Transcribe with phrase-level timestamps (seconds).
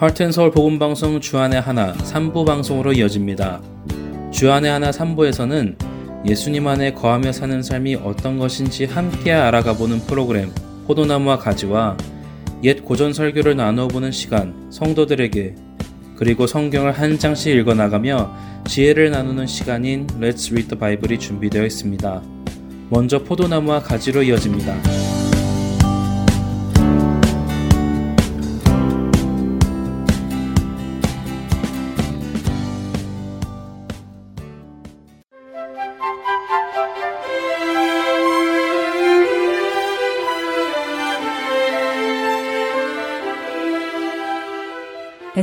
[0.00, 3.60] 하트앤서울 복음방송 주안의 하나 3부 방송으로 이어집니다.
[4.30, 5.76] 주안의 하나 3부에서는
[6.26, 10.52] 예수님 안에 거하며 사는 삶이 어떤 것인지 함께 알아가보는 프로그램
[10.86, 11.98] 포도나무와 가지와
[12.64, 15.54] 옛 고전 설교를 나누어 보는 시간 성도들에게
[16.16, 18.34] 그리고 성경을 한 장씩 읽어 나가며
[18.68, 22.22] 지혜를 나누는 시간인 Let's Read the Bible이 준비되어 있습니다.
[22.88, 25.19] 먼저 포도나무와 가지로 이어집니다.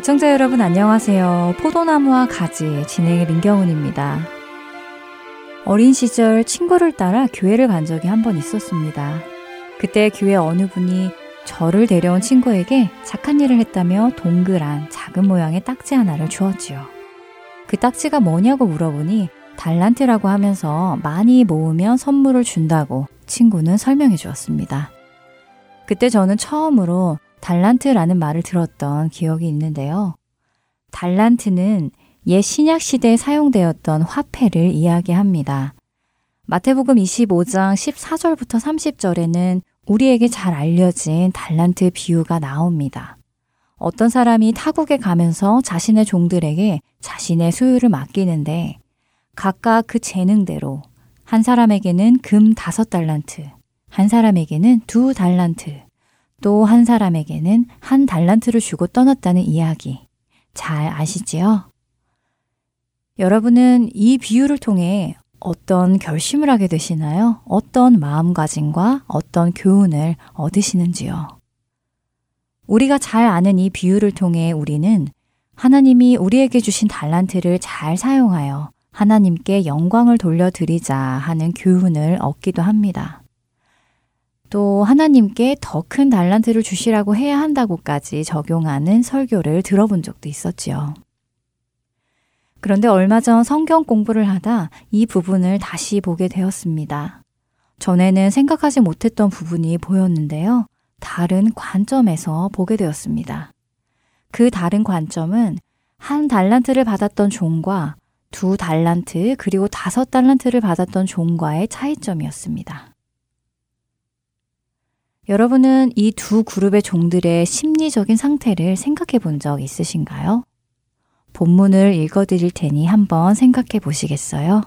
[0.08, 1.56] 애청자 여러분 안녕하세요.
[1.60, 4.20] 포도나무와 가지 진행의 민경훈입니다.
[5.66, 9.20] 어린 시절 친구를 따라 교회를 간 적이 한 번 있었습니다.
[9.82, 11.12] 그때 교회 어느 분이
[11.44, 16.86] 저를 데려온 친구에게 착한 일을 했다며 동그란 작은 모양의 딱지 하나를 주었지요.
[17.68, 24.90] 그 딱지가 뭐냐고 물어보니 달란트라고 하면서 많이 모으면 선물을 준다고 친구는 설명해 주었습니다.
[25.86, 30.16] 그때 저는 처음으로 달란트라는 말을 들었던 기억이 있는데요.
[30.92, 31.92] 달란트는
[32.28, 35.74] 옛 신약 시대에 사용되었던 화폐를 이야기합니다.
[36.46, 43.18] 마태복음 25장 14절부터 30절에는 우리에게 잘 알려진 달란트 비유가 나옵니다.
[43.78, 48.80] 어떤 사람이 타국에 가면서 자신의 종들에게 자신의 소유를 맡기는데
[49.36, 50.82] 각각 그 재능대로
[51.24, 53.44] 한 사람에게는 금 다섯 달란트,
[53.90, 55.87] 한 사람에게는 두 달란트,
[56.42, 60.08] 또 한 사람에게는 한 달란트를 주고 떠났다는 이야기.
[60.54, 61.72] 잘 아시지요?
[63.20, 67.42] 여러분은 이 비유를 통해 어떤 결심을 하게 되시나요?
[67.46, 71.28] 어떤 마음가짐과 어떤 교훈을 얻으시는지요?
[72.68, 75.08] 우리가 잘 아는 이 비유를 통해 우리는
[75.56, 83.24] 하나님이 우리에게 주신 달란트를 잘 사용하여 하나님께 영광을 돌려드리자 하는 교훈을 얻기도 합니다.
[84.50, 90.94] 또 하나님께 더 큰 달란트를 주시라고 해야 한다고까지 적용하는 설교를 들어본 적도 있었지요.
[92.60, 97.22] 그런데 얼마 전 성경 공부를 하다 이 부분을 다시 보게 되었습니다.
[97.80, 100.66] 전에는 생각하지 못했던 부분이 보였는데요.
[101.00, 103.52] 다른 관점에서 보게 되었습니다.
[104.32, 105.58] 그 다른 관점은
[105.98, 107.96] 한 달란트를 받았던 종과
[108.32, 112.97] 두 달란트 그리고 다섯 달란트를 받았던 종과의 차이점이었습니다.
[115.30, 120.44] 여러분은 이 두 그룹의 종들의 심리적인 상태를 생각해 본 적 있으신가요?
[121.34, 124.62] 본문을 읽어 드릴 테니 한번 생각해 보시겠어요?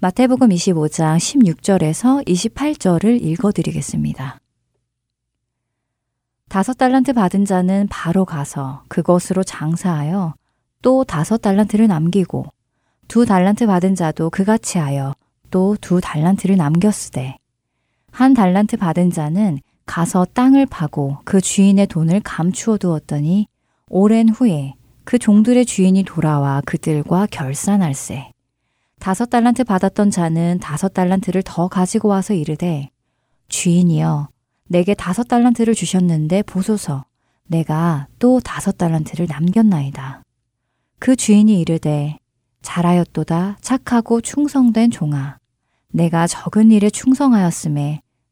[0.00, 4.38] 마태복음 25장 16절에서 28절을 읽어 드리겠습니다.
[6.48, 10.34] 다섯 달란트 받은 자는 바로 가서 그것으로 장사하여
[10.82, 12.44] 또 다섯 달란트를 남기고
[13.08, 15.14] 두 달란트 받은 자도 그같이 하여
[15.50, 17.36] 또 두 달란트를 남겼으되
[18.12, 23.48] 한 달란트 받은 자는 가서 땅을 파고 그 주인의 돈을 감추어 두었더니
[23.88, 28.30] 오랜 후에 그 종들의 주인이 돌아와 그들과 결산할세.
[29.00, 32.90] 다섯 달란트 받았던 자는 다섯 달란트를 더 가지고 와서 이르되
[33.48, 34.28] 주인이여
[34.68, 37.06] 내게 다섯 달란트를 주셨는데 보소서
[37.46, 40.22] 내가 또 다섯 달란트를 남겼나이다.
[40.98, 42.18] 그 주인이 이르되
[42.60, 45.38] 잘하였도다 착하고 충성된 종아
[45.90, 48.02] 내가 적은 일에 충성하였음에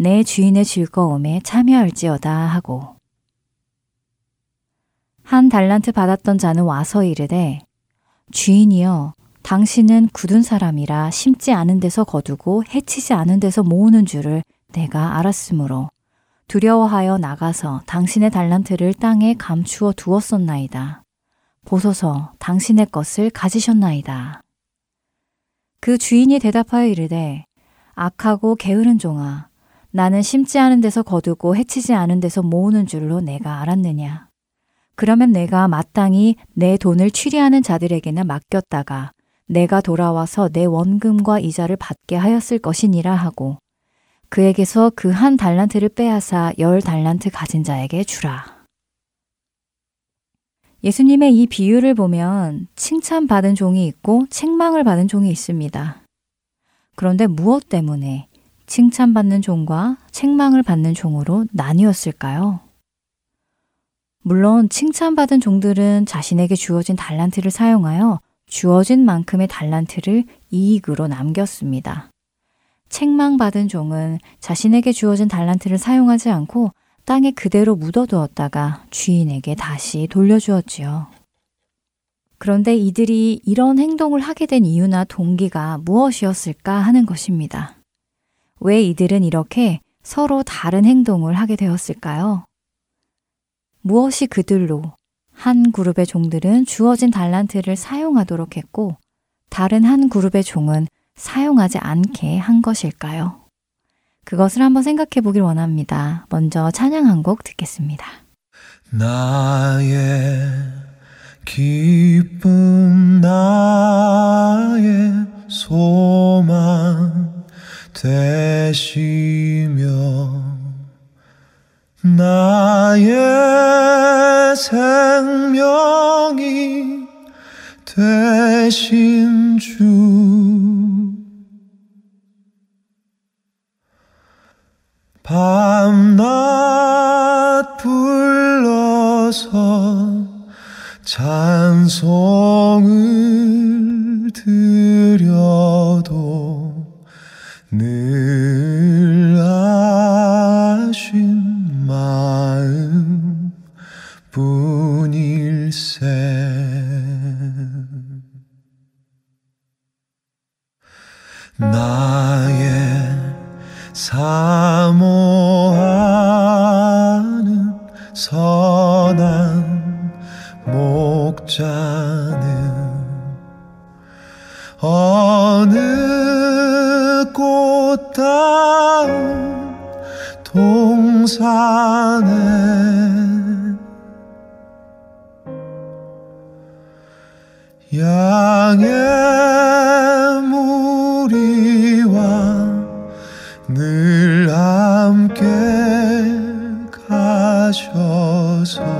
[0.00, 2.96] 내 주인의 즐거움에 참여할지어다 하고
[5.22, 7.60] 한 달란트 받았던 자는 와서 이르되
[8.32, 14.42] 주인이여 당신은 굳은 사람이라 심지 않은 데서 거두고 해치지 않은 데서 모으는 줄을
[14.72, 15.90] 내가 알았으므로
[16.48, 21.02] 두려워하여 나가서 당신의 달란트를 땅에 감추어 두었었나이다.
[21.66, 24.40] 보소서 당신의 것을 가지셨나이다.
[25.78, 27.44] 그 주인이 대답하여 이르되
[27.94, 29.49] 악하고 게으른 종아
[29.92, 34.28] 나는 심지 않은 데서 거두고 해치지 않은 데서 모으는 줄로 내가 알았느냐.
[34.94, 39.12] 그러면 내가 마땅히 내 돈을 취리하는 자들에게나 맡겼다가
[39.46, 43.58] 내가 돌아와서 내 원금과 이자를 받게 하였을 것이니라 하고
[44.28, 48.60] 그에게서 그 한 달란트를 빼앗아 열 달란트 가진 자에게 주라.
[50.84, 56.02] 예수님의 이 비유를 보면 칭찬받은 종이 있고 책망을 받은 종이 있습니다.
[56.94, 58.28] 그런데 무엇 때문에
[58.70, 62.60] 칭찬받는 종과 책망을 받는 종으로 나뉘었을까요?
[64.22, 70.22] 물론 칭찬받은 종들은 자신에게 주어진 달란트를 사용하여 주어진 만큼의 달란트를
[70.52, 72.12] 이익으로 남겼습니다.
[72.90, 76.70] 책망받은 종은 자신에게 주어진 달란트를 사용하지 않고
[77.04, 81.08] 땅에 그대로 묻어두었다가 주인에게 다시 돌려주었지요.
[82.38, 87.79] 그런데 이들이 이런 행동을 하게 된 이유나 동기가 무엇이었을까 하는 것입니다.
[88.60, 92.44] 왜 이들은 이렇게 서로 다른 행동을 하게 되었을까요?
[93.82, 94.82] 무엇이 그들로
[95.32, 98.96] 한 그룹의 종들은 주어진 달란트를 사용하도록 했고
[99.48, 100.86] 다른 한 그룹의 종은
[101.16, 103.40] 사용하지 않게 한 것일까요?
[104.24, 106.26] 그것을 한번 생각해 보길 원합니다.
[106.28, 108.06] 먼저 찬양 한 곡 듣겠습니다.
[108.90, 109.88] 나의
[111.44, 117.39] 기쁨 나의 소망
[118.02, 119.84] 되시며
[122.02, 123.06] 나의
[124.56, 125.90] 생명이
[127.84, 129.84] 되신 주.
[135.22, 136.16] 밤낮
[137.76, 139.40] 불러서
[141.04, 141.90] 찬송을
[144.32, 145.50] 드려도
[147.72, 149.36] 늘
[150.80, 153.52] 아신 마음
[154.32, 156.04] 뿐일세.
[161.58, 162.60] 나의
[163.92, 164.50] 사모하는
[168.14, 169.60] 선한
[170.66, 172.19] 목자
[177.90, 179.74] 꽃다운
[180.44, 182.28] 동산에
[187.92, 188.92] 양의
[190.42, 192.20] 무리와
[193.66, 195.44] 늘 함께
[197.08, 198.99] 가셔서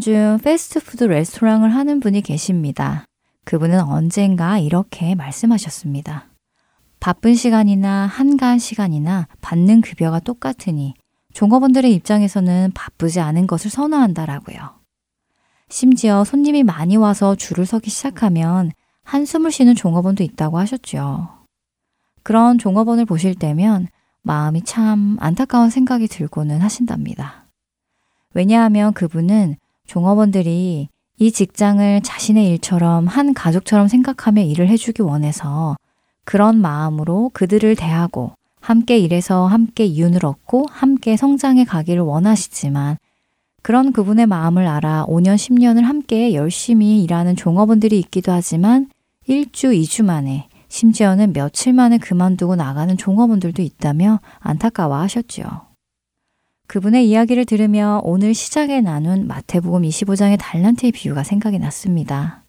[0.00, 3.04] 중 패스트푸드 레스토랑을 하는 분이 계십니다.
[3.44, 6.26] 그분은 언젠가 이렇게 말씀하셨습니다.
[6.98, 10.94] 바쁜 시간이나 한가한 시간이나 받는 급여가 똑같으니
[11.32, 14.80] 종업원들의 입장에서는 바쁘지 않은 것을 선호한다라고요.
[15.68, 18.72] 심지어 손님이 많이 와서 줄을 서기 시작하면
[19.04, 21.28] 한숨을 쉬는 종업원도 있다고 하셨죠.
[22.22, 23.88] 그런 종업원을 보실 때면
[24.22, 27.46] 마음이 참 안타까운 생각이 들고는 하신답니다.
[28.34, 29.56] 왜냐하면 그분은
[29.90, 35.76] 종업원들이 이 직장을 자신의 일처럼 한 가족처럼 생각하며 일을 해주기 원해서
[36.24, 38.30] 그런 마음으로 그들을 대하고
[38.60, 42.98] 함께 일해서 함께 이윤을 얻고 함께 성장해 가기를 원하시지만
[43.62, 48.88] 그런 그분의 마음을 알아 5년, 10년을 함께 열심히 일하는 종업원들이 있기도 하지만
[49.28, 55.69] 1주, 2주 만에 심지어는 며칠 만에 그만두고 나가는 종업원들도 있다며 안타까워 하셨지요.
[56.70, 62.44] 그분의 이야기를 들으며 오늘 시작에 나눈 마태복음 25장의 달란트의 비유가 생각이 났습니다.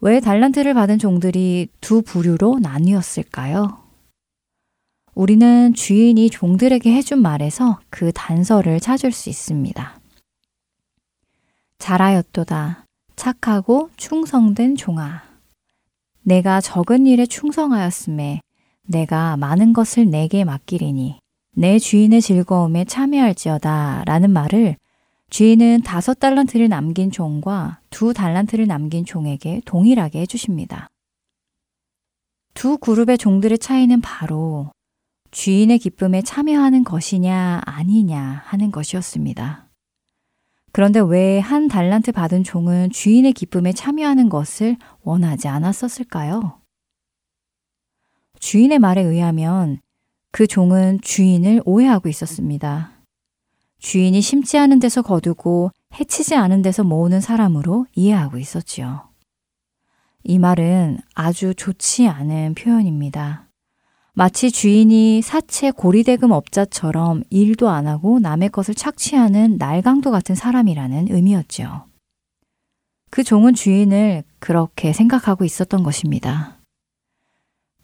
[0.00, 3.82] 왜 달란트를 받은 종들이 두 부류로 나뉘었을까요?
[5.12, 9.98] 우리는 주인이 종들에게 해준 말에서 그 단서를 찾을 수 있습니다.
[11.78, 12.84] 잘하였도다.
[13.16, 15.24] 착하고 충성된 종아.
[16.22, 18.40] 내가 적은 일에 충성하였음에
[18.86, 21.23] 내가 많은 것을 내게 맡기리니
[21.54, 24.76] 내 주인의 즐거움에 참여할지어다 라는 말을
[25.30, 30.88] 주인은 다섯 달란트를 남긴 종과 두 달란트를 남긴 종에게 동일하게 해주십니다.
[32.54, 34.70] 두 그룹의 종들의 차이는 바로
[35.30, 39.68] 주인의 기쁨에 참여하는 것이냐 아니냐 하는 것이었습니다.
[40.72, 46.60] 그런데 왜 한 달란트 받은 종은 주인의 기쁨에 참여하는 것을 원하지 않았었을까요?
[48.40, 49.78] 주인의 말에 의하면
[50.34, 52.90] 그 종은 주인을 오해하고 있었습니다.
[53.78, 59.10] 주인이 심지 않은 데서 거두고 해치지 않은 데서 모으는 사람으로 이해하고 있었지요.
[60.24, 63.46] 이 말은 아주 좋지 않은 표현입니다.
[64.14, 71.84] 마치 주인이 사채 고리대금 업자처럼 일도 안 하고 남의 것을 착취하는 날강도 같은 사람이라는 의미였죠.
[73.12, 76.58] 그 종은 주인을 그렇게 생각하고 있었던 것입니다.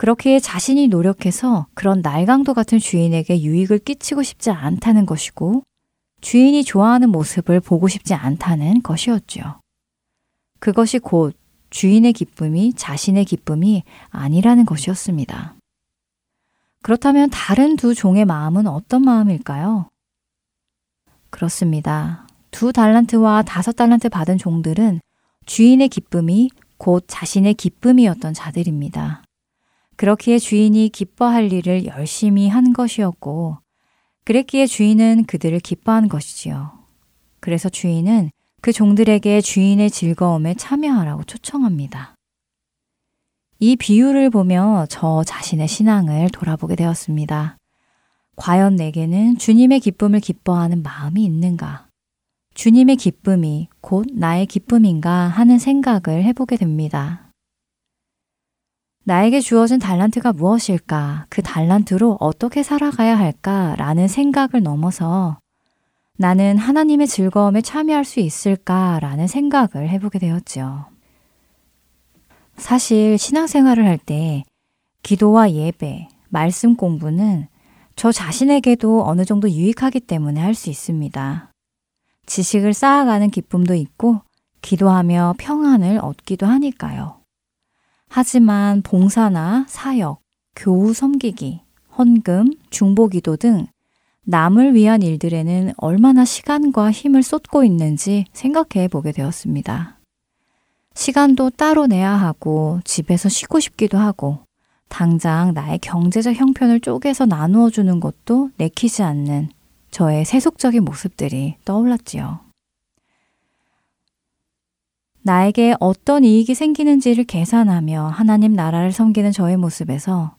[0.01, 5.63] 그렇게 자신이 노력해서 그런 날강도 같은 주인에게 유익을 끼치고 싶지 않다는 것이고
[6.23, 9.61] 주인이 좋아하는 모습을 보고 싶지 않다는 것이었죠.
[10.59, 11.37] 그것이 곧
[11.69, 15.57] 주인의 기쁨이 자신의 기쁨이 아니라는 것이었습니다.
[16.83, 19.91] 그렇다면 다른 두 종의 마음은 어떤 마음일까요?
[21.29, 22.27] 그렇습니다.
[22.51, 25.01] 두 달란트와 다섯 달란트 받은 종들은
[25.45, 29.25] 주인의 기쁨이 곧 자신의 기쁨이었던 자들입니다.
[30.01, 33.59] 그렇기에 주인이 기뻐할 일을 열심히 한 것이었고,
[34.25, 36.73] 그랬기에 주인은 그들을 기뻐한 것이지요.
[37.39, 38.31] 그래서 주인은
[38.63, 42.15] 그 종들에게 주인의 즐거움에 참여하라고 초청합니다.
[43.59, 47.59] 이 비유를 보며 저 자신의 신앙을 돌아보게 되었습니다.
[48.37, 51.89] 과연 내게는 주님의 기쁨을 기뻐하는 마음이 있는가?
[52.55, 57.30] 주님의 기쁨이 곧 나의 기쁨인가 하는 생각을 해보게 됩니다.
[59.11, 61.27] 나에게 주어진 달란트가 무엇일까?
[61.31, 63.75] 그 달란트로 어떻게 살아가야 할까?
[63.77, 65.41] 라는 생각을 넘어서
[66.17, 69.01] 나는 하나님의 즐거움에 참여할 수 있을까?
[69.01, 70.85] 라는 생각을 해보게 되었죠.
[72.57, 74.45] 사실 신앙생활을 할 때
[75.03, 77.49] 기도와 예배, 말씀 공부는
[77.97, 81.51] 저 자신에게도 어느 정도 유익하기 때문에 할 수 있습니다.
[82.27, 84.21] 지식을 쌓아가는 기쁨도 있고
[84.63, 87.20] 기도하며 평안을 얻기도 하니까요.
[88.13, 90.21] 하지만 봉사나 사역,
[90.57, 91.61] 교우 섬기기,
[91.97, 93.69] 헌금, 중보기도 등
[94.25, 100.01] 남을 위한 일들에는 얼마나 시간과 힘을 쏟고 있는지 생각해 보게 되었습니다.
[100.95, 104.41] 시간도 따로 내야 하고 집에서 쉬고 싶기도 하고
[104.89, 109.51] 당장 나의 경제적 형편을 쪼개서 나누어 주는 것도 내키지 않는
[109.93, 112.50] 저의 세속적인 모습들이 떠올랐지요.
[115.23, 120.37] 나에게 어떤 이익이 생기는지를 계산하며 하나님 나라를 섬기는 저의 모습에서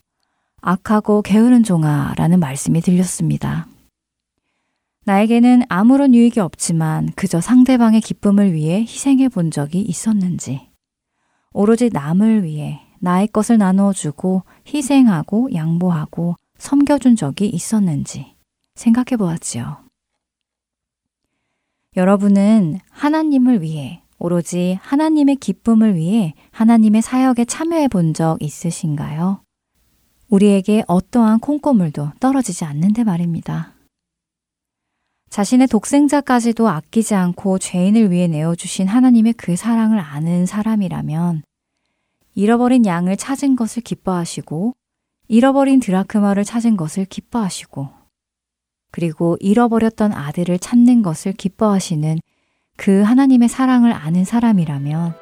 [0.62, 3.68] 악하고 게으른 종아 라는 말씀이 들렸습니다.
[5.06, 10.70] 나에게는 아무런 유익이 없지만 그저 상대방의 기쁨을 위해 희생해 본 적이 있었는지,
[11.54, 18.36] 오로지 남을 위해 나의 것을 나누어 주고 희생하고 양보하고 섬겨준 적이 있었는지
[18.76, 19.78] 생각해 보았지요.
[21.98, 29.42] 여러분은 하나님을 위해 오로지 하나님의 기쁨을 위해 하나님의 사역에 참여해 본 적 있으신가요?
[30.30, 33.74] 우리에게 어떠한 콩고물도 떨어지지 않는데 말입니다.
[35.32, 41.42] 자신의 독생자까지도 아끼지 않고 죄인을 위해 내어주신 하나님의 그 사랑을 아는 사람이라면
[42.36, 44.74] 잃어버린 양을 찾은 것을 기뻐하시고
[45.30, 47.90] 잃어버린 드라크마를 찾은 것을 기뻐하시고
[48.92, 52.20] 그리고 잃어버렸던 아들을 찾는 것을 기뻐하시는
[52.82, 55.14] 그 하나님의 사랑을 아는 사람이라면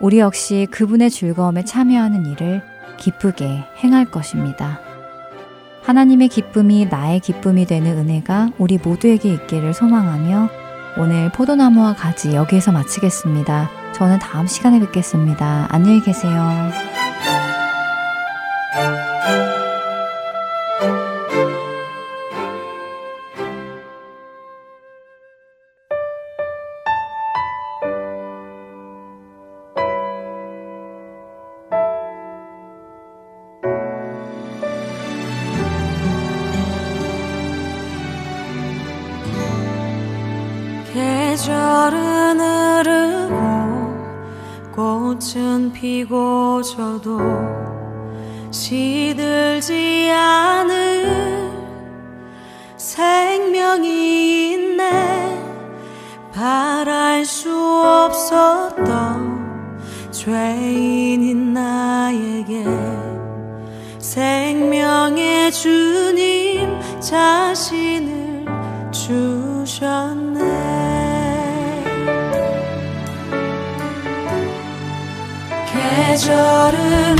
[0.00, 2.60] 우리 역시 그분의 즐거움에 참여하는 일을
[2.96, 4.80] 기쁘게 행할 것입니다.
[5.84, 10.48] 하나님의 기쁨이 나의 기쁨이 되는 은혜가 우리 모두에게 있기를 소망하며
[10.98, 13.70] 오늘 포도나무와 가지 여기에서 마치겠습니다.
[13.92, 15.68] 저는 다음 시간에 뵙겠습니다.
[15.70, 16.72] 안녕히 계세요.
[45.72, 47.18] 피고 져도
[48.50, 51.48] 시들지 않은
[52.76, 55.44] 생명이 있네.
[56.32, 57.50] 바랄 수
[58.06, 59.38] 없었던
[60.12, 62.64] 죄인인 나에게
[63.98, 68.46] 생명의 주님 자신을
[68.90, 70.47] 주셨네.
[76.18, 77.17] 계절은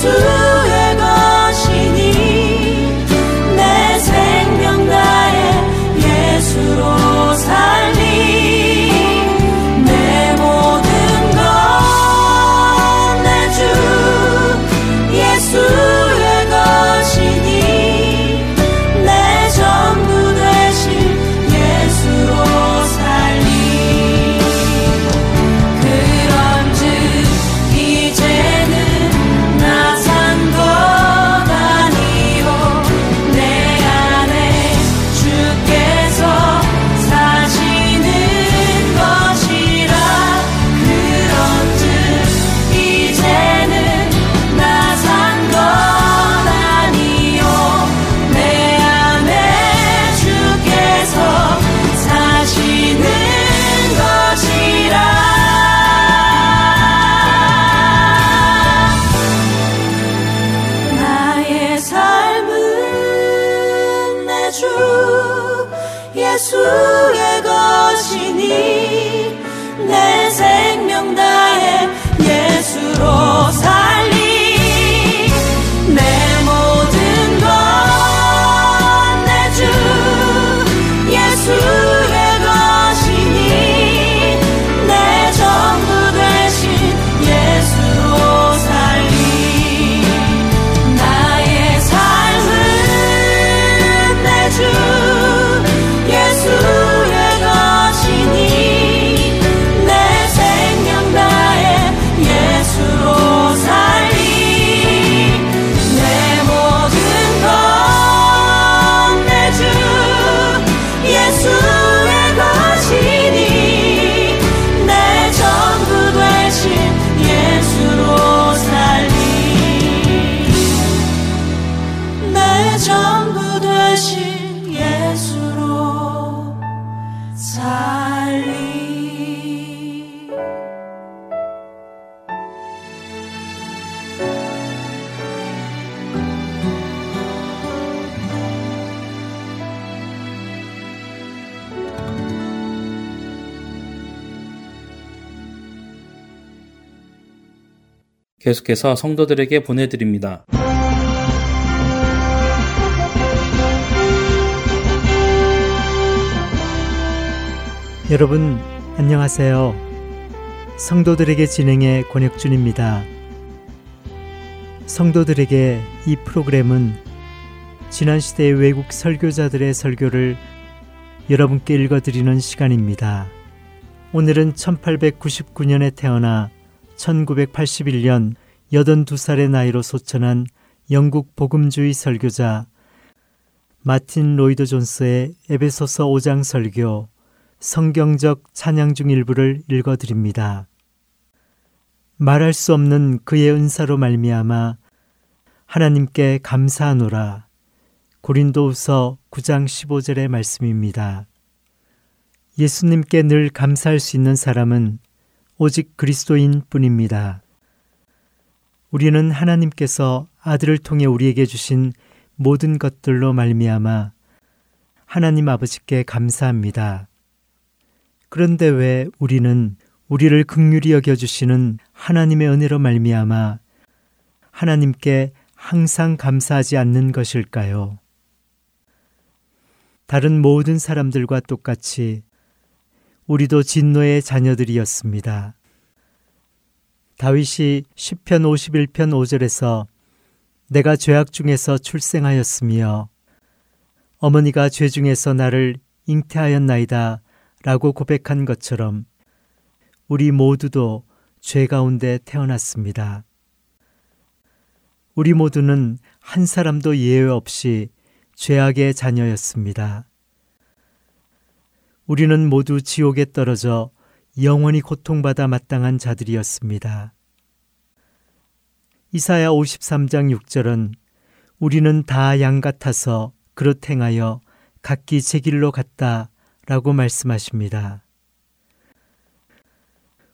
[0.00, 0.29] soon.
[148.50, 150.44] 계속해서 성도들에게 보내드립니다.
[158.10, 158.58] 여러분,
[158.96, 159.74] 안녕하세요.
[160.78, 163.04] 성도들에게 진행해 권혁준입니다.
[164.86, 166.94] 성도들에게 이 프로그램은
[167.90, 170.36] 지난 시대의 외국 설교자들의 설교를
[171.28, 173.28] 여러분께 읽어드리는 시간입니다.
[174.12, 176.50] 오늘은 1899년에 태어나
[177.00, 178.34] 1981년
[178.72, 180.46] 82살의 나이로 소천한
[180.90, 182.66] 영국 복음주의 설교자
[183.82, 187.08] 마틴 로이드 존스의 에베소서 5장 설교
[187.58, 190.66] 성경적 찬양 중 일부를 읽어 드립니다.
[192.16, 194.76] 말할 수 없는 그의 은사로 말미암아
[195.64, 197.46] 하나님께 감사하노라.
[198.20, 201.26] 고린도후서 9장 15절의 말씀입니다.
[202.58, 204.98] 예수님께 늘 감사할 수 있는 사람은
[205.62, 207.42] 오직 그리스도인 뿐입니다.
[208.90, 211.92] 우리는 하나님께서 아들을 통해 우리에게 주신
[212.34, 214.12] 모든 것들로 말미암아
[215.04, 217.08] 하나님 아버지께 감사합니다.
[218.30, 219.76] 그런데 왜 우리는
[220.08, 223.58] 우리를 극률히 여겨 주시는 하나님의 은혜로 말미암아
[224.52, 227.98] 하나님께 항상 감사하지 않는 것일까요?
[230.06, 232.22] 다른 모든 사람들과 똑같이
[233.30, 235.54] 우리도 진노의 자녀들이었습니다.
[237.16, 239.86] 다윗이 10편 51편 5절에서
[240.68, 243.08] 내가 죄악 중에서 출생하였으며
[244.18, 247.22] 어머니가 죄 중에서 나를 잉태하였나이다
[247.62, 249.04] 라고 고백한 것처럼
[250.08, 251.04] 우리 모두도
[251.38, 253.22] 죄 가운데 태어났습니다.
[255.14, 257.90] 우리 모두는 한 사람도 예외 없이
[258.34, 260.09] 죄악의 자녀였습니다.
[262.10, 263.92] 우리는 모두 지옥에 떨어져
[264.42, 267.14] 영원히 고통받아 마땅한 자들이었습니다.
[269.12, 270.94] 이사야 53장 6절은
[271.60, 274.40] 우리는 다 양 같아서 그릇 행하여
[274.82, 276.30] 각기 제 길로 갔다
[276.66, 278.04] 라고 말씀하십니다.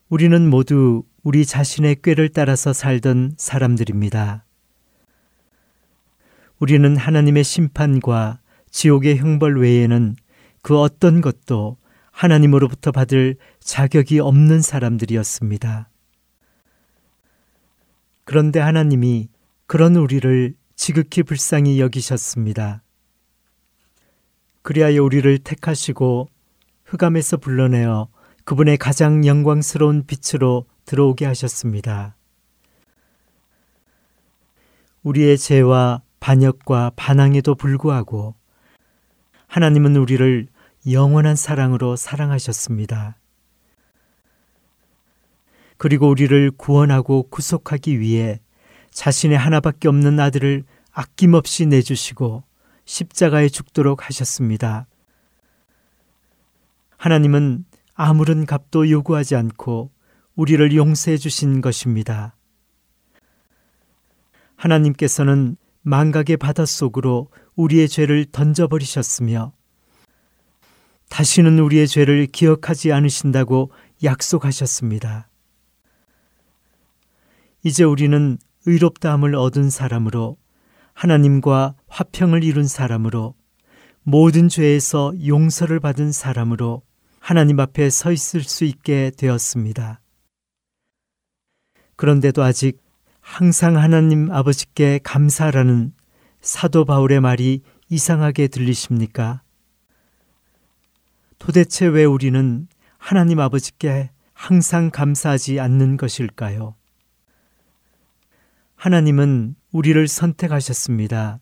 [0.09, 4.47] 우리는 모두 우리 자신의 꾀를 따라서 살던 사람들입니다.
[6.59, 10.17] 우리는 하나님의 심판과 지옥의 형벌 외에는
[10.67, 11.77] 그 어떤 것도
[12.11, 15.89] 하나님으로부터 받을 자격이 없는 사람들이었습니다.
[18.25, 19.29] 그런데 하나님이
[19.69, 22.83] 그런 우리를 지극히 불쌍히 여기셨습니다.
[24.63, 26.31] 그리하여 우리를 택하시고
[26.87, 28.09] 흑암에서 불러내어
[28.43, 32.17] 그분의 가장 영광스러운 빛으로 들어오게 하셨습니다.
[35.05, 38.35] 우리의 죄와 반역과 반항에도 불구하고
[39.47, 40.49] 하나님은 우리를
[40.91, 43.19] 영원한 사랑으로 사랑하셨습니다.
[45.79, 48.41] 그리고 우리를 구원하고 구속하기 위해
[48.91, 52.45] 자신의 하나밖에 없는 아들을 아낌없이 내주시고
[52.85, 54.87] 십자가에 죽도록 하셨습니다.
[56.97, 59.91] 하나님은 아무런 값도 요구하지 않고
[60.35, 62.35] 우리를 용서해 주신 것입니다.
[64.57, 69.53] 하나님께서는 망각의 바닷 속으로 우리의 죄를 던져버리셨으며
[71.17, 73.71] 다시는 우리의 죄를 기억하지 않으신다고
[74.05, 75.31] 약속하셨습니다.
[77.65, 80.37] 이제 우리는 의롭다함을 얻은 사람으로
[80.93, 83.35] 하나님과 화평을 이룬 사람으로
[84.03, 86.83] 모든 죄에서 용서를 받은 사람으로
[87.19, 90.03] 하나님 앞에 서 있을 수 있게 되었습니다.
[91.97, 92.79] 그런데도 아직
[93.23, 95.95] 항상 하나님 아버지께 감사라는
[96.43, 99.46] 사도 바울의 말이 이상하게 들리십니까?
[101.39, 102.67] 도대체 왜 우리는
[102.99, 106.75] 하나님 아버지께 항상 감사하지 않는 것일까요?
[108.75, 111.39] 하나님은 우리를 선택하셨습니다.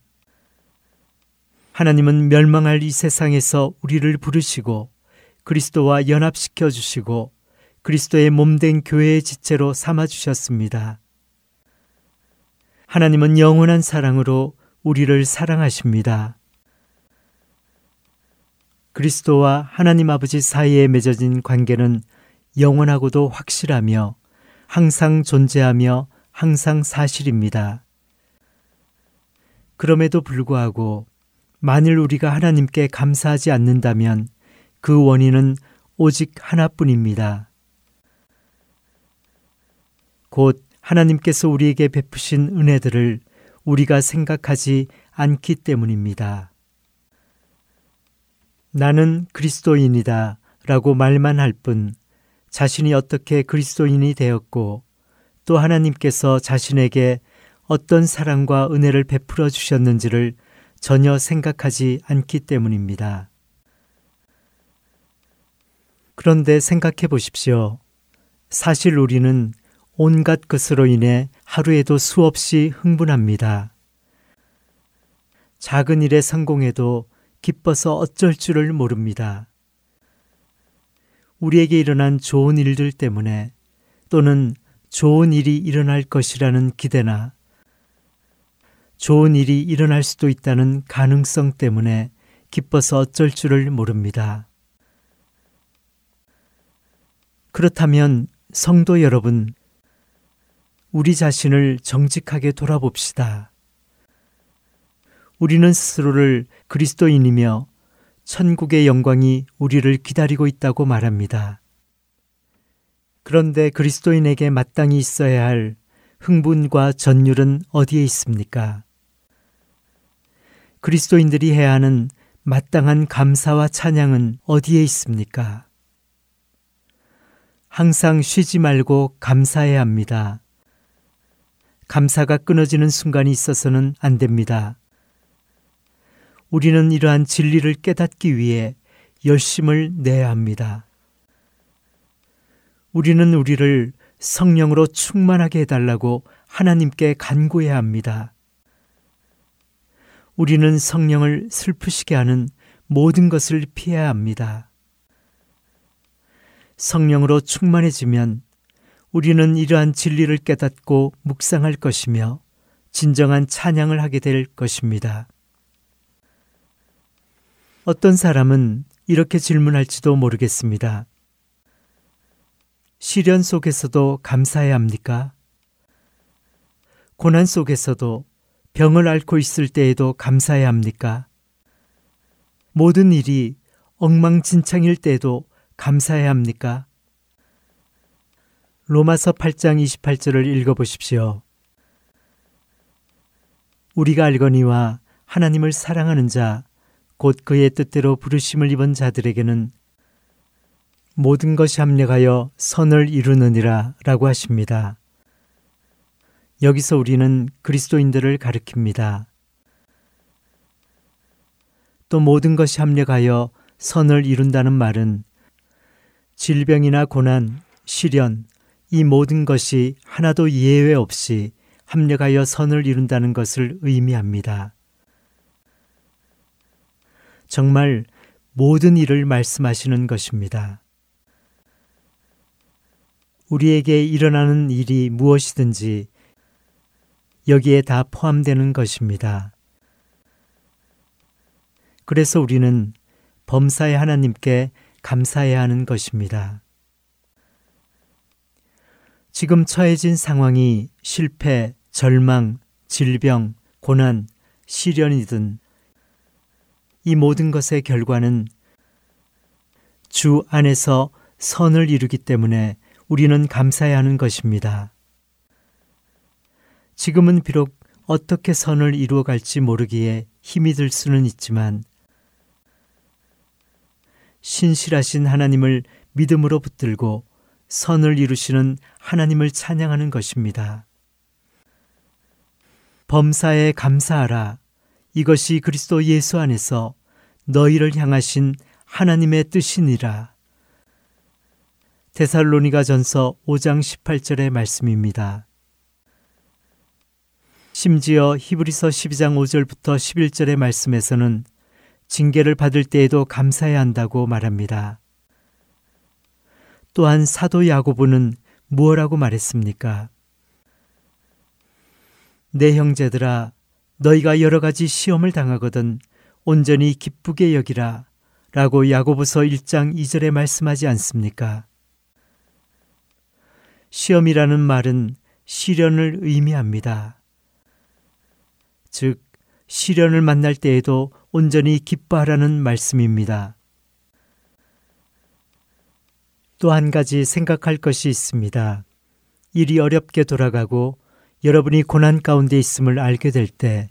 [1.73, 4.91] 하나님은 멸망할 이 세상에서 우리를 부르시고
[5.43, 7.33] 그리스도와 연합시켜 주시고
[7.83, 11.01] 그리스도의 몸된 교회의 지체로 삼아 주셨습니다.
[12.87, 16.39] 하나님은 영원한 사랑으로 우리를 사랑하십니다.
[18.95, 22.01] 그리스도와 하나님 아버지 사이에 맺어진 관계는
[22.59, 24.15] 영원하고도 확실하며
[24.69, 27.85] 항상 존재하며 항상 사실입니다.
[29.77, 31.07] 그럼에도 불구하고
[31.59, 34.29] 만일 우리가 하나님께 감사하지 않는다면
[34.81, 35.57] 그 원인은
[35.97, 37.51] 오직 하나뿐입니다.
[40.29, 43.19] 곧 하나님께서 우리에게 베푸신 은혜들을
[43.65, 46.54] 우리가 생각하지 않기 때문입니다.
[48.77, 51.95] 나는 그리스도인이다 라고 말만 할 뿐
[52.51, 54.83] 자신이 어떻게 그리스도인이 되었고
[55.45, 57.21] 또 하나님께서 자신에게
[57.67, 60.35] 어떤 사랑과 은혜를 베풀어 주셨는지를
[60.81, 63.31] 전혀 생각하지 않기 때문입니다.
[66.17, 67.79] 그런데 생각해 보십시오.
[68.51, 69.53] 사실 우리는
[69.97, 73.73] 온갖 것으로 인해 하루에도 수없이 흥분합니다.
[75.61, 77.07] 작은 일에 성공해도
[77.45, 79.51] 기뻐서 어쩔 줄을 모릅니다.
[81.41, 83.53] 우리에게 일어난 좋은 일들 때문에
[84.09, 84.55] 또는
[84.89, 87.35] 좋은 일이 일어날 것이라는 기대나
[88.97, 92.11] 좋은 일이 일어날 수도 있다는 가능성 때문에
[92.51, 94.49] 기뻐서 어쩔 줄을 모릅니다.
[97.53, 99.53] 그렇다면 성도 여러분,
[100.93, 103.51] 우리 자신을 정직하게 돌아봅시다.
[105.39, 107.67] 우리는 스스로를 그리스도인이며
[108.25, 111.61] 천국의 영광이 우리를 기다리고 있다고 말합니다.
[113.23, 115.77] 그런데 그리스도인에게 마땅히 있어야 할
[116.21, 118.85] 흥분과 전율은 어디에 있습니까?
[120.81, 122.09] 그리스도인들이 해야 하는
[122.43, 125.67] 마땅한 감사와 찬양은 어디에 있습니까?
[127.69, 130.41] 항상 쉬지 말고 감사해야 합니다.
[131.89, 134.77] 감사가 끊어지는 순간이 있어서는 안 됩니다.
[136.55, 138.77] 우리는 이러한 진리를 깨닫기 위해
[139.25, 140.87] 열심을 내야 합니다.
[142.93, 148.35] 우리는 우리를 성령으로 충만하게 해달라고 하나님께 간구해야 합니다.
[150.37, 152.49] 우리는 성령을 슬프시게 하는
[152.87, 154.71] 모든 것을 피해야 합니다.
[156.77, 158.43] 성령으로 충만해지면
[159.11, 162.39] 우리는 이러한 진리를 깨닫고 묵상할 것이며
[162.93, 165.27] 진정한 찬양을 하게 될 것입니다.
[167.87, 171.05] 어떤 사람은 이렇게 질문할지도 모르겠습니다.
[172.99, 175.35] 시련 속에서도 감사해야 합니까?
[177.17, 178.25] 고난 속에서도
[178.73, 181.27] 병을 앓고 있을 때에도 감사해야 합니까?
[182.73, 183.59] 모든 일이
[183.99, 185.45] 엉망진창일 때에도
[185.77, 186.87] 감사해야 합니까?
[188.87, 191.43] 로마서 8장 28절을 읽어보십시오.
[193.95, 196.65] 우리가 알거니와 하나님을 사랑하는 자,
[197.25, 199.73] 곧 그의 뜻대로 부르심을 입은 자들에게는
[201.15, 204.99] 모든 것이 합력하여 선을 이루느니라 라고 하십니다.
[206.61, 209.25] 여기서 우리는 그리스도인들을 가리킵니다.
[212.11, 215.25] 또 모든 것이 합력하여 선을 이룬다는 말은
[216.37, 218.45] 질병이나 고난, 시련,
[218.91, 221.53] 이 모든 것이 하나도 예외 없이
[221.87, 224.74] 합력하여 선을 이룬다는 것을 의미합니다.
[227.55, 228.05] 정말
[228.53, 230.83] 모든 일을 말씀하시는 것입니다.
[233.49, 236.09] 우리에게 일어나는 일이 무엇이든지
[237.47, 239.53] 여기에 다 포함되는 것입니다.
[242.05, 242.93] 그래서 우리는
[243.47, 246.61] 범사의 하나님께 감사해야 하는 것입니다.
[249.31, 254.27] 지금 처해진 상황이 실패, 절망, 질병, 고난,
[254.67, 255.61] 시련이든
[257.05, 258.49] 이 모든 것의 결과는
[260.09, 262.77] 주 안에서 선을 이루기 때문에
[263.09, 264.93] 우리는 감사해야 하는 것입니다.
[266.97, 271.83] 지금은 비록 어떻게 선을 이루어 갈지 모르기에 힘이 들 수는 있지만
[274.41, 277.25] 신실하신 하나님을 믿음으로 붙들고
[277.69, 280.87] 선을 이루시는 하나님을 찬양하는 것입니다.
[283.09, 284.59] 범사에 감사하라.
[285.15, 286.95] 이것이 그리스도 예수 안에서
[287.45, 290.35] 너희를 향하신 하나님의 뜻이니라.
[292.15, 295.47] 데살로니가 전서 5장 18절의 말씀입니다.
[297.73, 301.45] 심지어 히브리서 12장 5절부터 11절의 말씀에서는
[302.09, 305.01] 징계를 받을 때에도 감사해야 한다고 말합니다.
[306.93, 308.35] 또한 사도 야고보는
[308.69, 310.09] 무엇라고 말했습니까?
[312.53, 313.53] 내 형제들아
[314.05, 315.99] 너희가 여러 가지 시험을 당하거든
[316.45, 318.05] 온전히 기쁘게 여기라
[318.53, 321.65] 라고 야고보서 1장 2절에 말씀하지 않습니까?
[323.89, 327.19] 시험이라는 말은 시련을 의미합니다.
[328.91, 329.23] 즉,
[329.67, 333.57] 시련을 만날 때에도 온전히 기뻐하라는 말씀입니다.
[336.59, 338.85] 또 한 가지 생각할 것이 있습니다.
[339.55, 340.99] 일이 어렵게 돌아가고
[341.43, 343.91] 여러분이 고난 가운데 있음을 알게 될 때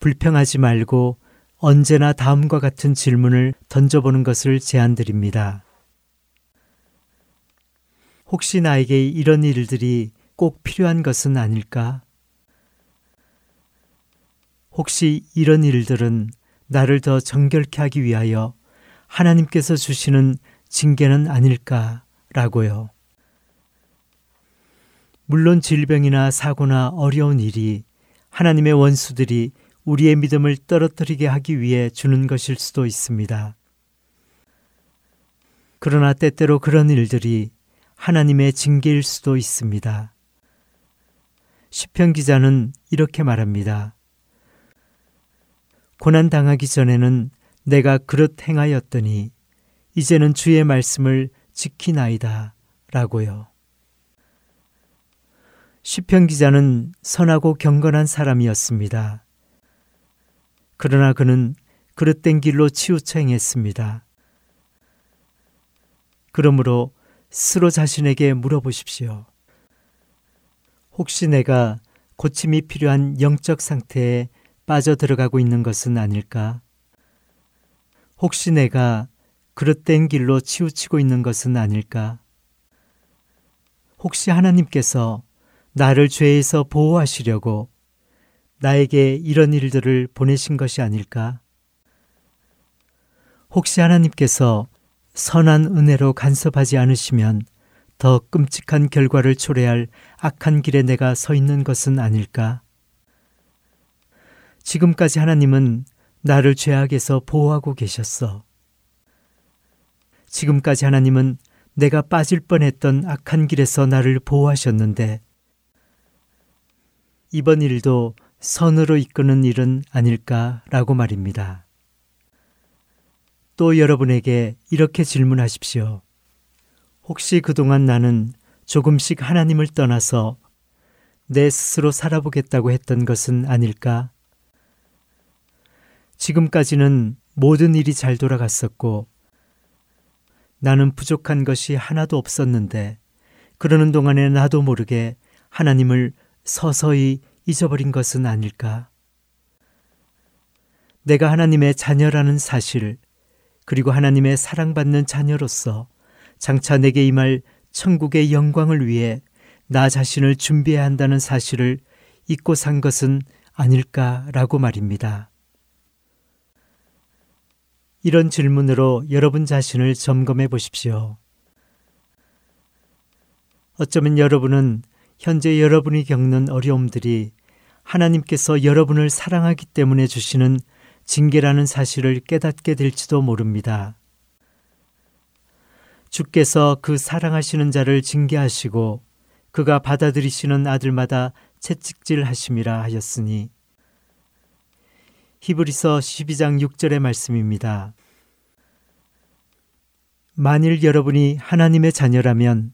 [0.00, 1.18] 불평하지 말고
[1.58, 5.64] 언제나 다음과 같은 질문을 던져보는 것을 제안드립니다.
[8.26, 12.02] 혹시 나에게 이런 일들이 꼭 필요한 것은 아닐까?
[14.72, 16.30] 혹시 이런 일들은
[16.66, 18.54] 나를 더 정결케 하기 위하여
[19.06, 20.36] 하나님께서 주시는
[20.68, 22.90] 징계는 아닐까라고요.
[25.24, 27.84] 물론 질병이나 사고나 어려운 일이
[28.30, 29.52] 하나님의 원수들이
[29.86, 33.56] 우리의 믿음을 떨어뜨리게 하기 위해 주는 것일 수도 있습니다.
[35.78, 37.50] 그러나 때때로 그런 일들이
[37.94, 40.12] 하나님의 징계일 수도 있습니다.
[41.70, 43.94] 시편 기자는 이렇게 말합니다.
[46.00, 47.30] 고난 당하기 전에는
[47.64, 49.30] 내가 그릇 행하였더니
[49.94, 52.54] 이제는 주의 말씀을 지키나이다
[52.92, 53.48] 라고요.
[55.82, 59.25] 시편 기자는 선하고 경건한 사람이었습니다.
[60.76, 61.54] 그러나 그는
[61.94, 64.04] 그릇된 길로 치우쳐 행했습니다.
[66.32, 66.92] 그러므로
[67.30, 69.24] 스스로 자신에게 물어보십시오.
[70.92, 71.78] 혹시 내가
[72.16, 74.28] 고침이 필요한 영적 상태에
[74.66, 76.60] 빠져 들어가고 있는 것은 아닐까?
[78.18, 79.08] 혹시 내가
[79.54, 82.18] 그릇된 길로 치우치고 있는 것은 아닐까?
[83.98, 85.22] 혹시 하나님께서
[85.72, 87.68] 나를 죄에서 보호하시려고
[88.60, 91.40] 나에게 이런 일들을 보내신 것이 아닐까?
[93.50, 94.68] 혹시 하나님께서
[95.14, 97.42] 선한 은혜로 간섭하지 않으시면
[97.98, 99.88] 더 끔찍한 결과를 초래할
[100.18, 102.62] 악한 길에 내가 서 있는 것은 아닐까?
[104.62, 105.84] 지금까지 하나님은
[106.20, 108.44] 나를 죄악에서 보호하고 계셨어.
[110.26, 111.38] 지금까지 하나님은
[111.74, 115.20] 내가 빠질 뻔했던 악한 길에서 나를 보호하셨는데
[117.32, 121.66] 이번 일도 선으로 이끄는 일은 아닐까라고 말입니다.
[123.56, 126.02] 또 여러분에게 이렇게 질문하십시오.
[127.04, 128.32] 혹시 그동안 나는
[128.66, 130.36] 조금씩 하나님을 떠나서
[131.26, 134.10] 내 스스로 살아보겠다고 했던 것은 아닐까?
[136.18, 139.08] 지금까지는 모든 일이 잘 돌아갔었고
[140.58, 142.98] 나는 부족한 것이 하나도 없었는데
[143.58, 145.16] 그러는 동안에 나도 모르게
[145.48, 146.12] 하나님을
[146.44, 148.90] 서서히 잊어버린 것은 아닐까?
[151.04, 152.98] 내가 하나님의 자녀라는 사실,
[153.64, 155.88] 그리고 하나님의 사랑받는 자녀로서
[156.38, 159.22] 장차 내게 임할 천국의 영광을 위해
[159.68, 161.78] 나 자신을 준비해야 한다는 사실을
[162.28, 163.22] 잊고 산 것은
[163.54, 165.30] 아닐까라고 말입니다.
[168.02, 171.16] 이런 질문으로 여러분 자신을 점검해 보십시오.
[173.78, 174.82] 어쩌면 여러분은
[175.18, 177.32] 현재 여러분이 겪는 어려움들이
[177.86, 180.58] 하나님께서 여러분을 사랑하기 때문에 주시는
[181.04, 183.96] 징계라는 사실을 깨닫게 될지도 모릅니다.
[186.10, 189.02] 주께서 그 사랑하시는 자를 징계하시고
[189.52, 193.50] 그가 받아들이시는 아들마다 채찍질 하심이라 하였으니
[195.40, 197.94] 히브리서 12장 6절의 말씀입니다.
[200.34, 202.72] 만일 여러분이 하나님의 자녀라면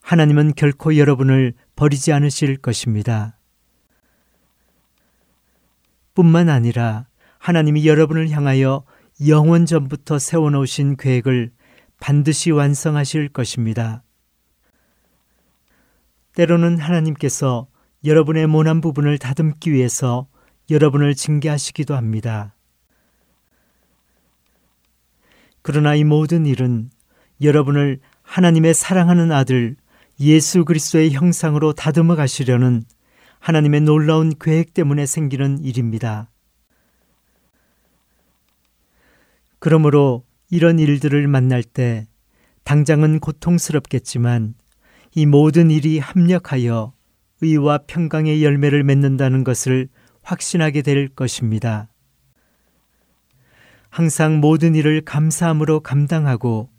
[0.00, 3.37] 하나님은 결코 여러분을 버리지 않으실 것입니다.
[6.18, 7.06] 뿐만 아니라
[7.38, 8.82] 하나님이 여러분을 향하여
[9.28, 11.52] 영원 전부터 세워놓으신 계획을
[12.00, 14.02] 반드시 완성하실 것입니다.
[16.34, 17.68] 때로는 하나님께서
[18.04, 20.26] 여러분의 모난 부분을 다듬기 위해서
[20.70, 22.56] 여러분을 징계하시기도 합니다.
[25.62, 26.90] 그러나 이 모든 일은
[27.40, 29.76] 여러분을 하나님의 사랑하는 아들
[30.18, 32.82] 예수 그리스도의 형상으로 다듬어 가시려는
[33.40, 36.30] 하나님의 놀라운 계획 때문에 생기는 일입니다.
[39.58, 42.06] 그러므로 이런 일들을 만날 때
[42.64, 44.54] 당장은 고통스럽겠지만
[45.14, 46.92] 이 모든 일이 합력하여
[47.40, 49.88] 의와 평강의 열매를 맺는다는 것을
[50.22, 51.88] 확신하게 될 것입니다.
[53.88, 56.70] 항상 모든 일을 감사함으로 감당하고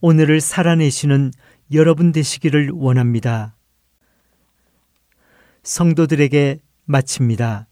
[0.00, 1.30] 오늘을 살아내시는
[1.72, 3.54] 여러분 되시기를 원합니다.
[5.64, 7.66] 성도들에게 마칩니다.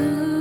[0.00, 0.39] 어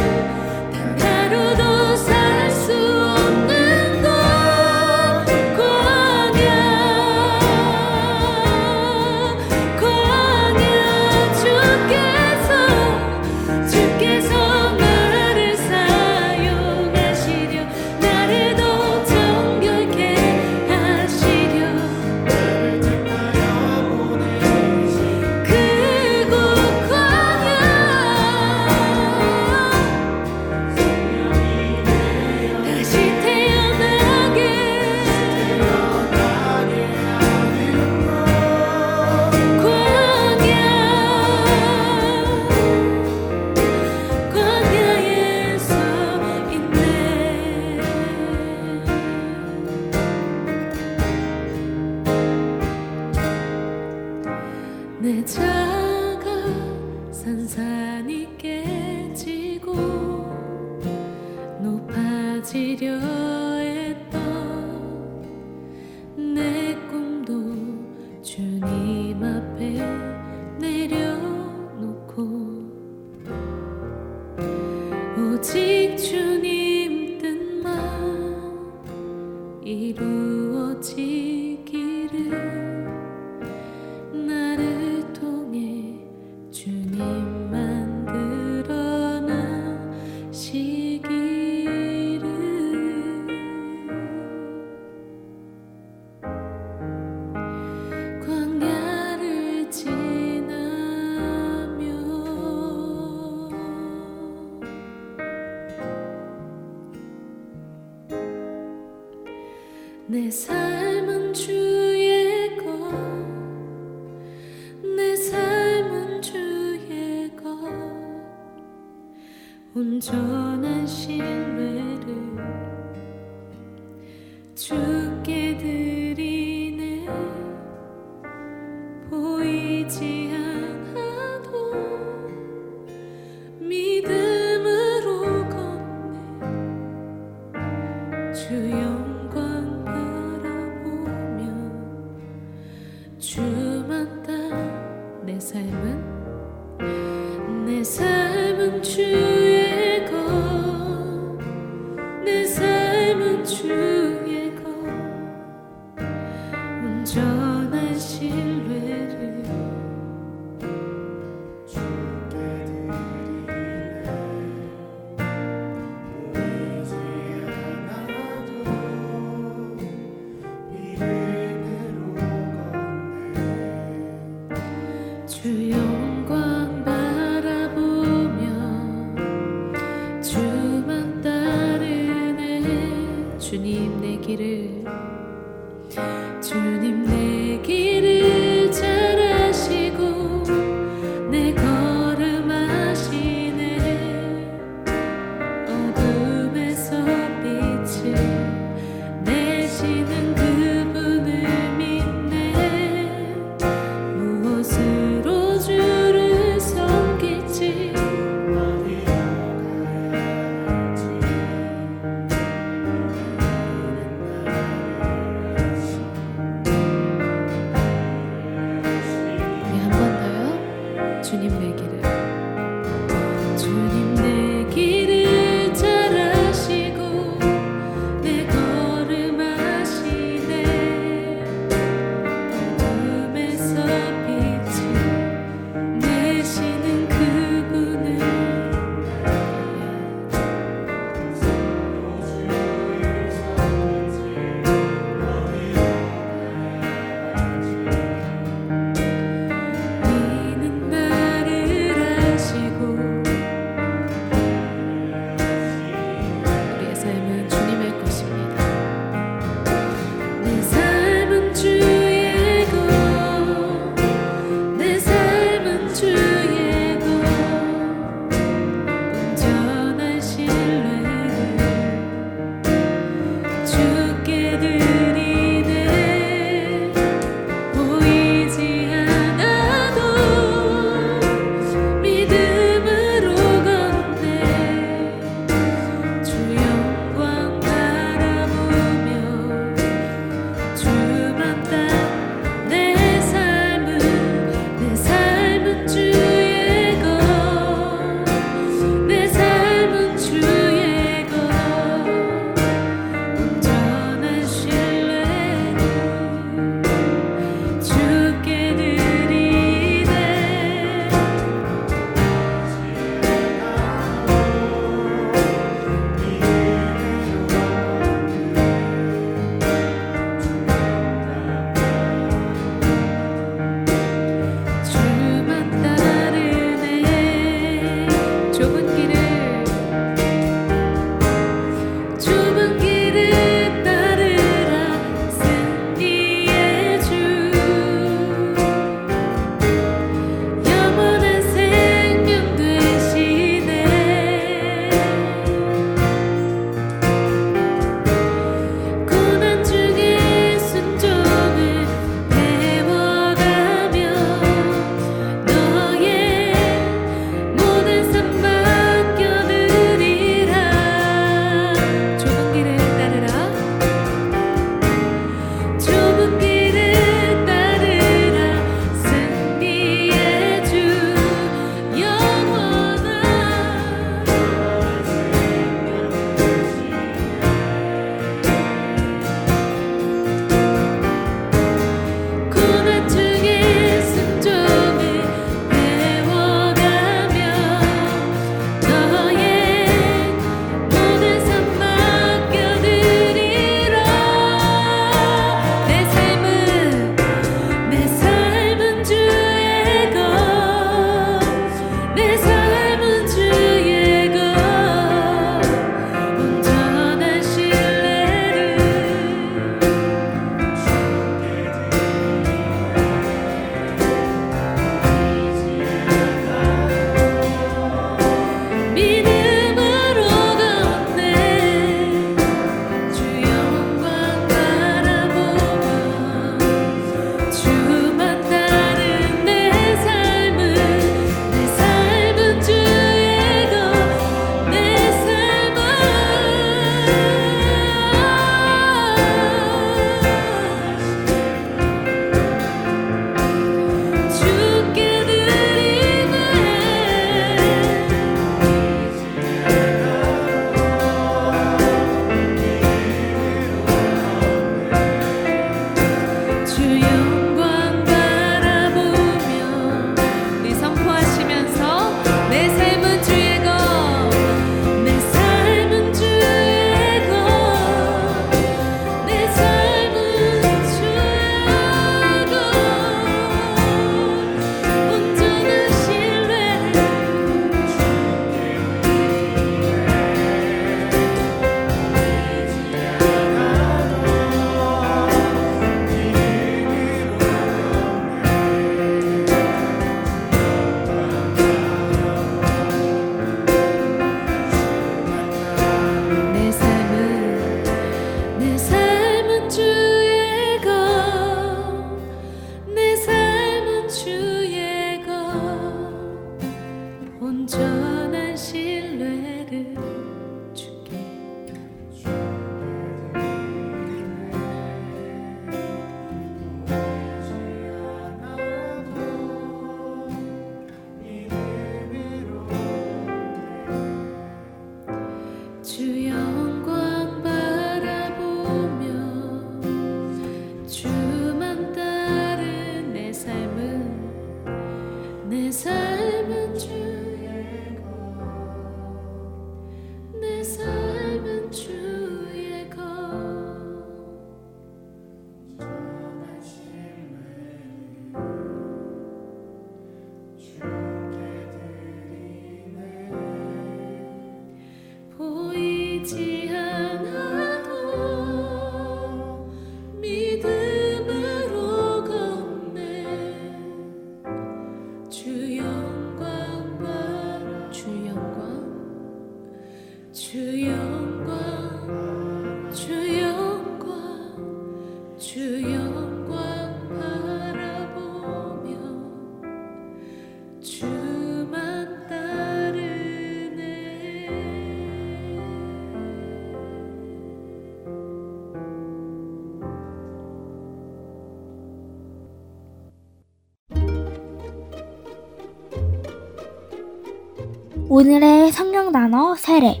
[598.16, 600.00] 오늘의 성경 단어 세례.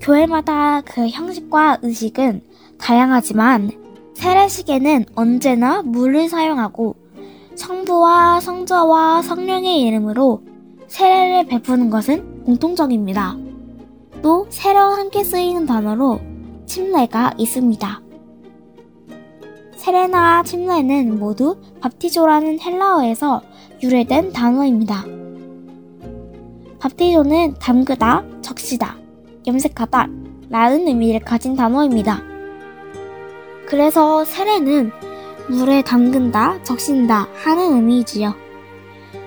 [0.00, 2.40] 교회마다 그 형식과 의식은
[2.78, 3.72] 다양하지만
[4.14, 6.94] 세례식에는 언제나 물을 사용하고
[7.56, 10.44] 성부와 성자와 성령의 이름으로
[10.86, 13.36] 세례를 베푸는 것은 공통적입니다.
[14.22, 16.20] 또 세례와 함께 쓰이는 단어로
[16.64, 18.02] 침례가 있습니다.
[19.74, 23.42] 세례나 침례는 모두 밥티조라는 헬라어에서
[23.82, 25.25] 유래된 단어입니다.
[26.78, 28.96] 밥티조는 담그다, 적시다,
[29.46, 30.08] 염색하다
[30.50, 32.22] 라는 의미를 가진 단어입니다.
[33.66, 34.92] 그래서 세례는
[35.48, 38.34] 물에 담근다, 적신다 하는 의미이지요.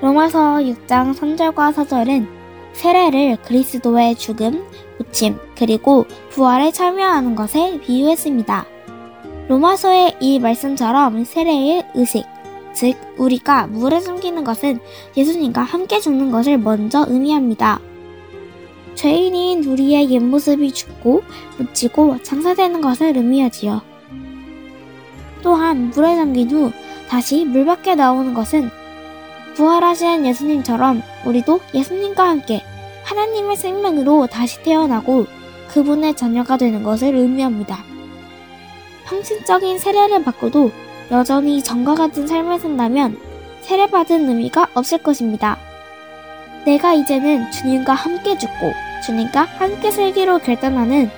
[0.02, 2.28] 로마서 6장 3절과 4절은
[2.74, 4.66] 세례를 그리스도의 죽음,
[4.98, 8.66] 고침, 그리고 부활에 참여하는 것에 비유했습니다.
[9.50, 12.24] 로마서의 이 말씀처럼 세례의 의식,
[12.74, 14.80] 즉 우리가 물에 숨기는 것은
[15.18, 17.80] 예수님과 함께 죽는 것을 먼저 의미합니다.
[18.96, 21.24] 죄인인 우리의 옛모습이 죽고
[21.58, 23.82] 묻히고 장사되는 것을 의미하지요.
[25.42, 26.72] 또한 물에 잠긴 후
[27.08, 28.70] 다시 물 밖에 나오는 것은
[29.56, 32.62] 부활하신 예수님처럼 우리도 예수님과 함께
[33.04, 35.26] 하나님의 생명으로 다시 태어나고
[35.70, 37.84] 그분의 자녀가 되는 것을 의미합니다.
[39.06, 40.72] 형식적인 세례를 받고도
[41.12, 43.18] 여전히 전과 같은 삶을 산다면
[43.62, 45.58] 세례받은 의미가 없을 것입니다.
[46.66, 48.74] 내가 이제는 주님과 함께 죽고
[49.06, 51.10] 주님과 함께 살기로 결단하는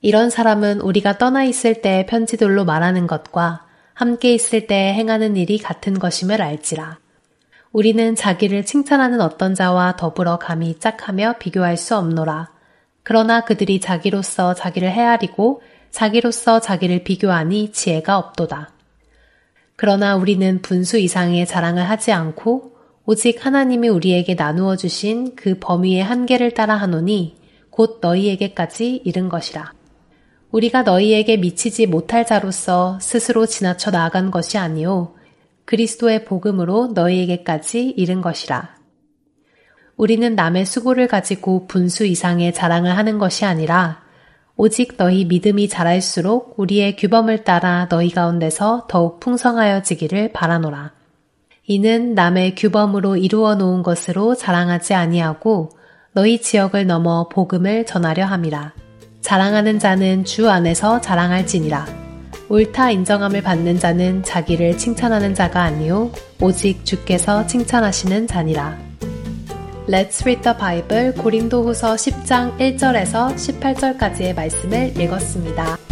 [0.00, 5.98] 이런 사람은 우리가 떠나 있을 때의 편지들로 말하는 것과 함께 있을 때 행하는 일이 같은
[5.98, 6.98] 것임을 알지라.
[7.72, 12.50] 우리는 자기를 칭찬하는 어떤 자와 더불어 감히 짝하며 비교할 수 없노라.
[13.02, 18.70] 그러나 그들이 자기로서 자기를 헤아리고 자기로서 자기를 비교하니 지혜가 없도다.
[19.82, 26.52] 그러나 우리는 분수 이상의 자랑을 하지 않고 오직 하나님이 우리에게 나누어 주신 그 범위의 한계를
[26.52, 27.34] 따라 하노니
[27.68, 29.72] 곧 너희에게까지 이른 것이라.
[30.52, 35.16] 우리가 너희에게 미치지 못할 자로서 스스로 지나쳐 나아간 것이 아니요
[35.64, 38.76] 그리스도의 복음으로 너희에게까지 이른 것이라.
[39.96, 44.01] 우리는 남의 수고를 가지고 분수 이상의 자랑을 하는 것이 아니라
[44.64, 50.92] 오직 너희 믿음이 자랄수록 우리의 규범을 따라 너희 가운데서 더욱 풍성하여지기를 바라노라.
[51.66, 55.70] 이는 남의 규범으로 이루어 놓은 것으로 자랑하지 아니하고
[56.12, 58.72] 너희 지역을 넘어 복음을 전하려 함이라.
[59.20, 61.84] 자랑하는 자는 주 안에서 자랑할지니라.
[62.48, 68.91] 옳다 인정함을 받는 자는 자기를 칭찬하는 자가 아니요 오직 주께서 칭찬하시는 자니라.
[69.88, 75.91] Let's read the Bible 고린도후서 10장 1절에서 18절까지의 말씀을 읽었습니다.